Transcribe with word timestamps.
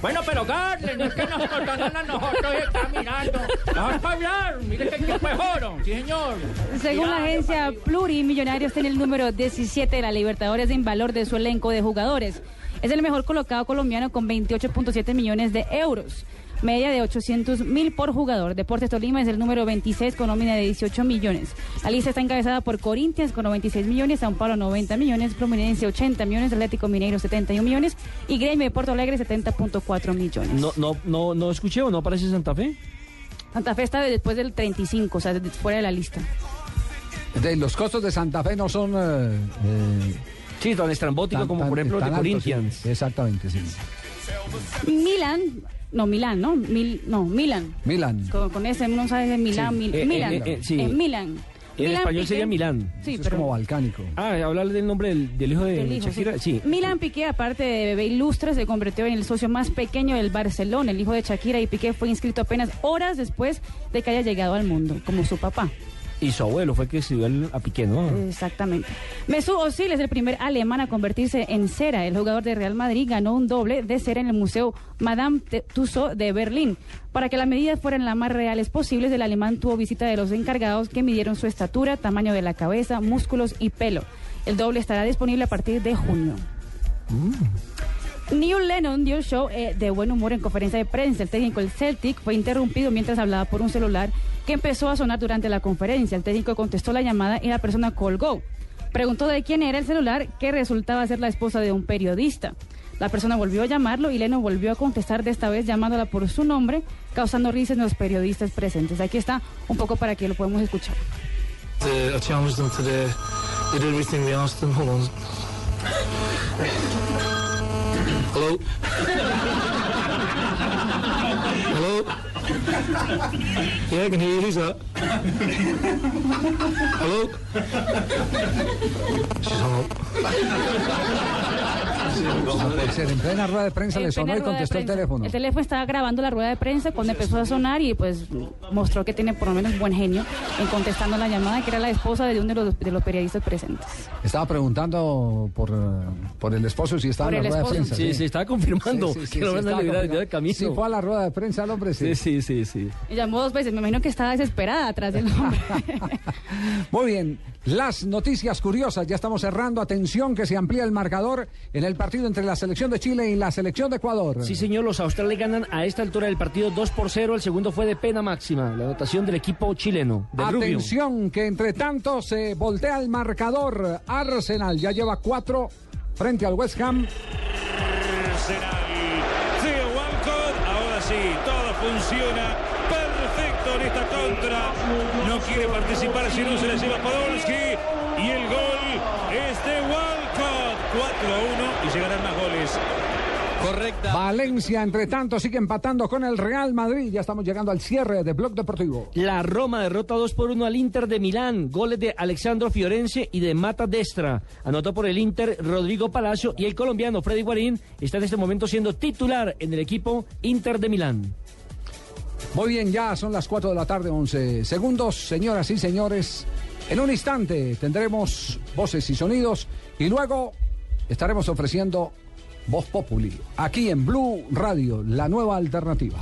Bueno, 0.00 0.20
pero 0.24 0.46
Carles, 0.46 0.96
no 0.98 1.04
es 1.04 1.14
que 1.14 1.26
nos 1.26 1.48
cortaron 1.48 1.96
a 1.96 2.02
nosotros 2.02 2.54
y 2.54 2.62
está 2.62 2.88
mirando. 2.88 3.40
Vamos 3.74 4.04
a 4.04 4.12
hablar, 4.12 4.58
mire 4.62 4.88
que 4.88 4.96
equipo 4.96 5.28
es 5.28 5.38
oro, 5.56 5.78
sí 5.84 5.92
señor. 5.92 6.34
Según 6.80 7.10
la 7.10 7.16
agencia 7.18 7.72
Plurimillonarios 7.84 8.72
tiene 8.72 8.88
el 8.88 8.98
número 8.98 9.32
17 9.32 9.96
de 9.96 10.02
la 10.02 10.12
Libertadores 10.12 10.70
en 10.70 10.84
valor 10.84 11.12
de 11.12 11.24
su 11.24 11.36
elenco 11.36 11.70
de 11.70 11.82
jugadores. 11.82 12.42
Es 12.82 12.90
el 12.90 13.02
mejor 13.02 13.24
colocado 13.24 13.64
colombiano 13.64 14.10
con 14.10 14.28
28.7 14.28 15.14
millones 15.14 15.52
de 15.52 15.66
euros 15.70 16.24
media 16.66 16.90
de 16.90 17.00
800 17.00 17.60
mil 17.60 17.94
por 17.94 18.12
jugador. 18.12 18.54
Deportes 18.54 18.90
Tolima 18.90 19.22
es 19.22 19.28
el 19.28 19.38
número 19.38 19.64
26 19.64 20.16
con 20.16 20.26
nómina 20.26 20.54
de 20.54 20.62
18 20.62 21.04
millones. 21.04 21.50
La 21.82 21.90
lista 21.90 22.10
está 22.10 22.20
encabezada 22.20 22.60
por 22.60 22.78
Corinthians 22.80 23.32
con 23.32 23.44
96 23.44 23.86
millones, 23.86 24.20
San 24.20 24.34
Paulo 24.34 24.56
90 24.56 24.96
millones, 24.96 25.34
Prominencia 25.34 25.88
80 25.88 26.26
millones, 26.26 26.52
Atlético 26.52 26.88
Mineiro 26.88 27.18
71 27.18 27.62
millones 27.62 27.96
y 28.28 28.36
Gremio 28.38 28.66
de 28.66 28.70
Porto 28.70 28.92
Alegre 28.92 29.16
70.4 29.16 30.14
millones. 30.14 30.60
No, 30.60 30.72
no, 30.76 30.96
no, 31.04 31.34
no 31.34 31.50
escuché 31.50 31.82
o 31.82 31.90
no 31.90 31.98
aparece 31.98 32.28
Santa 32.28 32.54
Fe. 32.54 32.76
Santa 33.52 33.74
Fe 33.74 33.84
está 33.84 34.02
después 34.02 34.36
del 34.36 34.52
35, 34.52 35.16
o 35.16 35.20
sea, 35.20 35.40
fuera 35.40 35.76
de 35.76 35.82
la 35.82 35.92
lista. 35.92 36.20
De 37.40 37.56
los 37.56 37.76
costos 37.76 38.02
de 38.02 38.10
Santa 38.10 38.42
Fe 38.42 38.56
no 38.56 38.68
son... 38.68 38.92
Eh, 38.94 39.38
eh, 39.64 40.14
sí, 40.60 40.74
tan 40.74 40.90
estrambótico 40.90 41.46
como 41.46 41.68
por 41.68 41.78
ejemplo 41.78 42.00
de 42.00 42.10
Corinthians. 42.10 42.84
exactamente, 42.84 43.48
sí. 43.48 43.60
Milan 44.86 45.40
no, 45.92 46.06
Milán, 46.06 46.40
¿no? 46.40 46.56
Mil, 46.56 47.00
no, 47.06 47.24
Milan. 47.24 47.74
Milan. 47.84 48.28
Con, 48.28 48.66
ese 48.66 48.88
no 48.88 49.08
sabes 49.08 49.30
de 49.30 49.38
Milán, 49.38 49.80
eh, 49.80 49.90
eh, 49.94 50.04
Milan. 50.04 50.32
Eh, 50.34 50.58
sí. 50.62 50.76
Milan. 50.76 51.38
En 51.78 51.92
español 51.92 52.26
sería 52.26 52.46
Milán. 52.46 52.92
Sí, 53.02 53.14
es 53.14 53.28
como 53.28 53.48
balcánico. 53.48 54.02
Ah, 54.16 54.34
hablar 54.44 54.68
del 54.68 54.86
nombre 54.86 55.14
del, 55.14 55.52
hijo 55.52 55.64
de 55.64 56.00
Shakira. 56.00 56.38
Sí. 56.38 56.60
Milan 56.64 56.98
Piqué, 56.98 57.26
aparte 57.26 57.62
de 57.64 57.84
bebé 57.86 58.06
ilustre, 58.06 58.54
se 58.54 58.66
convirtió 58.66 59.06
en 59.06 59.12
el 59.12 59.24
socio 59.24 59.48
más 59.48 59.70
pequeño 59.70 60.16
del 60.16 60.30
Barcelona, 60.30 60.90
el 60.90 61.00
hijo 61.00 61.12
de 61.12 61.22
Shakira, 61.22 61.60
y 61.60 61.66
Piqué 61.66 61.92
fue 61.92 62.08
inscrito 62.08 62.42
apenas 62.42 62.70
horas 62.82 63.16
después 63.16 63.60
de 63.92 64.02
que 64.02 64.10
haya 64.10 64.22
llegado 64.22 64.54
al 64.54 64.64
mundo, 64.64 65.00
como 65.04 65.24
su 65.24 65.36
papá. 65.36 65.70
Y 66.20 66.32
su 66.32 66.44
abuelo 66.44 66.74
fue 66.74 66.88
que 66.88 67.02
siguió 67.02 67.28
a 67.52 67.60
Piqué, 67.60 67.86
¿no? 67.86 68.08
Exactamente. 68.28 68.88
Mesut 69.26 69.66
Özil 69.66 69.92
es 69.92 70.00
el 70.00 70.08
primer 70.08 70.38
alemán 70.40 70.80
a 70.80 70.86
convertirse 70.86 71.44
en 71.48 71.68
cera. 71.68 72.06
El 72.06 72.16
jugador 72.16 72.42
de 72.42 72.54
Real 72.54 72.74
Madrid 72.74 73.06
ganó 73.08 73.34
un 73.34 73.46
doble 73.46 73.82
de 73.82 73.98
cera 73.98 74.20
en 74.22 74.28
el 74.28 74.32
Museo 74.32 74.74
Madame 74.98 75.40
Tussauds 75.74 76.16
de 76.16 76.32
Berlín. 76.32 76.78
Para 77.12 77.28
que 77.28 77.36
las 77.36 77.46
medidas 77.46 77.80
fueran 77.80 78.06
las 78.06 78.16
más 78.16 78.32
reales 78.32 78.70
posibles, 78.70 79.12
el 79.12 79.20
alemán 79.20 79.58
tuvo 79.58 79.76
visita 79.76 80.06
de 80.06 80.16
los 80.16 80.32
encargados 80.32 80.88
que 80.88 81.02
midieron 81.02 81.36
su 81.36 81.46
estatura, 81.46 81.98
tamaño 81.98 82.32
de 82.32 82.42
la 82.42 82.54
cabeza, 82.54 83.00
músculos 83.00 83.54
y 83.58 83.68
pelo. 83.68 84.02
El 84.46 84.56
doble 84.56 84.80
estará 84.80 85.02
disponible 85.02 85.44
a 85.44 85.48
partir 85.48 85.82
de 85.82 85.94
junio. 85.96 86.34
Mm. 87.10 88.34
Neil 88.34 88.66
Lennon 88.66 89.04
dio 89.04 89.22
show 89.22 89.48
eh, 89.50 89.74
de 89.78 89.90
buen 89.90 90.10
humor 90.10 90.32
en 90.32 90.40
conferencia 90.40 90.78
de 90.78 90.84
prensa. 90.84 91.22
El 91.22 91.28
técnico 91.28 91.60
del 91.60 91.70
Celtic 91.70 92.20
fue 92.20 92.34
interrumpido 92.34 92.90
mientras 92.90 93.18
hablaba 93.18 93.44
por 93.44 93.62
un 93.62 93.68
celular 93.70 94.10
que 94.46 94.52
empezó 94.52 94.88
a 94.88 94.96
sonar 94.96 95.18
durante 95.18 95.48
la 95.48 95.60
conferencia. 95.60 96.16
El 96.16 96.22
técnico 96.22 96.54
contestó 96.54 96.92
la 96.92 97.02
llamada 97.02 97.40
y 97.42 97.48
la 97.48 97.58
persona 97.58 97.90
colgó. 97.90 98.42
Preguntó 98.92 99.26
de 99.26 99.42
quién 99.42 99.62
era 99.62 99.78
el 99.78 99.84
celular, 99.84 100.28
que 100.38 100.52
resultaba 100.52 101.06
ser 101.06 101.18
la 101.18 101.28
esposa 101.28 101.60
de 101.60 101.72
un 101.72 101.84
periodista. 101.84 102.54
La 102.98 103.10
persona 103.10 103.36
volvió 103.36 103.62
a 103.62 103.66
llamarlo 103.66 104.10
y 104.10 104.16
Leno 104.16 104.40
volvió 104.40 104.72
a 104.72 104.74
contestar, 104.74 105.22
de 105.22 105.30
esta 105.30 105.50
vez 105.50 105.66
llamándola 105.66 106.06
por 106.06 106.26
su 106.30 106.44
nombre, 106.44 106.82
causando 107.14 107.52
risas 107.52 107.76
en 107.76 107.82
los 107.82 107.94
periodistas 107.94 108.52
presentes. 108.52 109.00
Aquí 109.00 109.18
está 109.18 109.42
un 109.68 109.76
poco 109.76 109.96
para 109.96 110.14
que 110.14 110.28
lo 110.28 110.34
podamos 110.34 110.62
escuchar. 110.62 110.94
Hello? 118.34 118.58
Hello? 120.16 122.02
Yeah, 123.90 124.04
I 124.04 124.10
can 124.10 124.20
hear 124.20 124.34
you. 124.36 124.40
Who's 124.40 124.54
that? 124.54 124.76
Hello? 126.96 127.28
She's 129.42 129.60
up. 129.60 129.86
En 132.16 133.18
plena 133.18 133.46
rueda 133.46 133.64
de 133.64 133.70
prensa 133.70 134.00
le 134.00 134.12
sonó 134.12 134.36
y 134.36 134.40
contestó 134.40 134.78
el 134.78 134.86
teléfono. 134.86 135.24
El 135.24 135.32
teléfono 135.32 135.60
estaba 135.60 135.84
grabando 135.84 136.22
la 136.22 136.30
rueda 136.30 136.48
de 136.48 136.56
prensa 136.56 136.92
cuando 136.92 137.12
empezó 137.12 137.38
a 137.38 137.46
sonar 137.46 137.82
y 137.82 137.94
pues 137.94 138.26
mostró 138.72 139.04
que 139.04 139.12
tiene 139.12 139.34
por 139.34 139.48
lo 139.48 139.54
menos 139.54 139.78
buen 139.78 139.92
genio 139.92 140.24
en 140.60 140.66
contestando 140.68 141.16
la 141.16 141.28
llamada, 141.28 141.62
que 141.62 141.70
era 141.70 141.78
la 141.78 141.90
esposa 141.90 142.26
de 142.26 142.40
uno 142.40 142.54
de 142.54 142.90
los, 142.90 143.02
periodistas 143.02 143.42
presentes. 143.42 143.86
Estaba 144.24 144.46
preguntando 144.46 145.50
por, 145.54 145.70
por 146.38 146.54
el 146.54 146.64
esposo 146.64 146.98
si 146.98 147.08
estaba 147.08 147.30
en 147.30 147.42
la 147.42 147.48
rueda 147.48 147.62
de 147.62 147.68
prensa. 147.70 147.94
Sí, 147.94 148.14
sí, 148.14 148.24
estaba 148.24 148.44
confirmando 148.44 149.14
que 149.30 149.40
lo 149.40 149.54
van 149.54 149.68
a 149.68 149.80
liberar 149.80 150.08
de 150.08 150.26
camino. 150.26 150.54
Sí, 150.54 150.66
fue 150.74 150.86
a 150.86 150.88
la 150.88 151.00
rueda 151.00 151.24
de 151.24 151.30
prensa 151.30 151.64
el 151.64 151.70
hombre, 151.70 151.94
sí. 151.94 152.14
Sí, 152.14 152.42
sí, 152.42 152.64
sí. 152.64 152.90
Y 153.10 153.14
llamó 153.14 153.40
dos 153.40 153.52
veces, 153.52 153.72
me 153.72 153.78
imagino 153.78 154.00
que 154.00 154.08
estaba 154.08 154.32
desesperada 154.32 154.88
atrás 154.88 155.12
del 155.12 155.26
hombre. 155.26 155.58
Muy 156.90 157.06
bien, 157.06 157.38
las 157.64 158.04
noticias 158.04 158.60
curiosas, 158.60 159.06
ya 159.06 159.16
estamos 159.16 159.40
cerrando. 159.40 159.80
Atención 159.80 160.34
que 160.34 160.46
se 160.46 160.56
amplía 160.56 160.84
el 160.84 160.92
marcador 160.92 161.48
en 161.72 161.84
el 161.84 161.94
partido 161.94 162.05
entre 162.14 162.44
la 162.44 162.56
selección 162.56 162.90
de 162.90 163.00
Chile 163.00 163.28
y 163.28 163.36
la 163.36 163.50
selección 163.50 163.90
de 163.90 163.96
Ecuador. 163.96 164.44
Sí, 164.44 164.54
señor, 164.54 164.84
los 164.84 165.00
australes 165.00 165.38
ganan 165.38 165.66
a 165.70 165.84
esta 165.84 166.02
altura 166.02 166.26
del 166.26 166.36
partido 166.36 166.70
2 166.70 166.90
por 166.90 167.10
0. 167.10 167.34
El 167.34 167.40
segundo 167.40 167.72
fue 167.72 167.86
de 167.86 167.96
pena 167.96 168.22
máxima, 168.22 168.74
la 168.76 168.84
anotación 168.84 169.26
del 169.26 169.34
equipo 169.34 169.74
chileno. 169.74 170.30
Atención 170.36 171.30
que 171.30 171.46
entre 171.46 171.72
tanto 171.72 172.22
se 172.22 172.54
voltea 172.54 173.00
el 173.00 173.08
marcador. 173.08 174.00
Arsenal 174.06 174.78
ya 174.78 174.92
lleva 174.92 175.16
4 175.16 175.68
frente 176.14 176.46
al 176.46 176.54
West 176.54 176.80
Ham. 176.80 177.06
Arsenal. 178.32 178.86
Ahora 180.66 181.00
sí, 181.00 181.14
todo 181.44 181.74
funciona 181.74 182.56
perfecto 182.88 183.74
en 183.74 183.82
esta 183.86 184.06
contra. 184.08 184.72
No 185.28 185.38
quiere 185.40 185.68
participar 185.68 186.30
si 186.30 186.40
no 186.42 186.56
se 186.58 186.66
le 186.68 186.78
lleva 186.78 186.98
Podolski. 186.98 187.76
Y 188.18 188.30
el 188.30 188.48
gol 188.48 189.00
es 189.32 189.64
de 189.64 189.80
Walcott. 189.82 190.75
4 190.98 191.34
a 191.34 191.38
1 191.38 191.90
y 191.90 191.94
llegarán 191.94 192.22
más 192.22 192.34
goles. 192.40 192.78
Correcta. 193.62 194.14
Valencia, 194.14 194.82
entre 194.82 195.06
tanto, 195.06 195.40
sigue 195.40 195.58
empatando 195.58 196.08
con 196.08 196.24
el 196.24 196.38
Real 196.38 196.72
Madrid. 196.72 197.10
Ya 197.10 197.20
estamos 197.20 197.44
llegando 197.44 197.70
al 197.70 197.80
cierre 197.80 198.22
de 198.22 198.32
Blog 198.32 198.54
Deportivo. 198.54 199.10
La 199.14 199.42
Roma 199.42 199.82
derrota 199.82 200.14
2 200.14 200.34
por 200.34 200.50
1 200.50 200.64
al 200.64 200.76
Inter 200.76 201.06
de 201.06 201.18
Milán. 201.18 201.70
Goles 201.70 201.98
de 201.98 202.14
Alexandro 202.16 202.70
Fiorense 202.70 203.28
y 203.32 203.40
de 203.40 203.54
Mata 203.54 203.86
Destra. 203.86 204.42
Anotó 204.64 204.94
por 204.94 205.06
el 205.06 205.18
Inter 205.18 205.58
Rodrigo 205.60 206.10
Palacio 206.10 206.54
y 206.56 206.64
el 206.64 206.74
colombiano 206.74 207.22
Freddy 207.22 207.42
Guarín 207.42 207.80
está 208.00 208.18
en 208.18 208.24
este 208.24 208.36
momento 208.36 208.66
siendo 208.66 208.94
titular 208.94 209.56
en 209.58 209.72
el 209.72 209.80
equipo 209.80 210.24
Inter 210.42 210.78
de 210.78 210.88
Milán. 210.88 211.34
Muy 212.54 212.68
bien, 212.68 212.92
ya 212.92 213.16
son 213.16 213.32
las 213.32 213.48
4 213.48 213.70
de 213.70 213.76
la 213.76 213.86
tarde, 213.86 214.10
11 214.10 214.64
segundos. 214.64 215.16
Señoras 215.16 215.70
y 215.70 215.78
señores, 215.78 216.46
en 216.88 217.00
un 217.00 217.10
instante 217.10 217.76
tendremos 217.80 218.60
voces 218.76 219.08
y 219.10 219.14
sonidos 219.14 219.66
y 219.98 220.08
luego 220.08 220.52
estaremos 221.08 221.48
ofreciendo 221.48 222.12
Voz 222.66 222.86
Populi 222.86 223.32
aquí 223.56 223.90
en 223.90 224.04
Blue 224.04 224.44
Radio, 224.50 225.02
la 225.06 225.28
nueva 225.28 225.56
alternativa. 225.56 226.18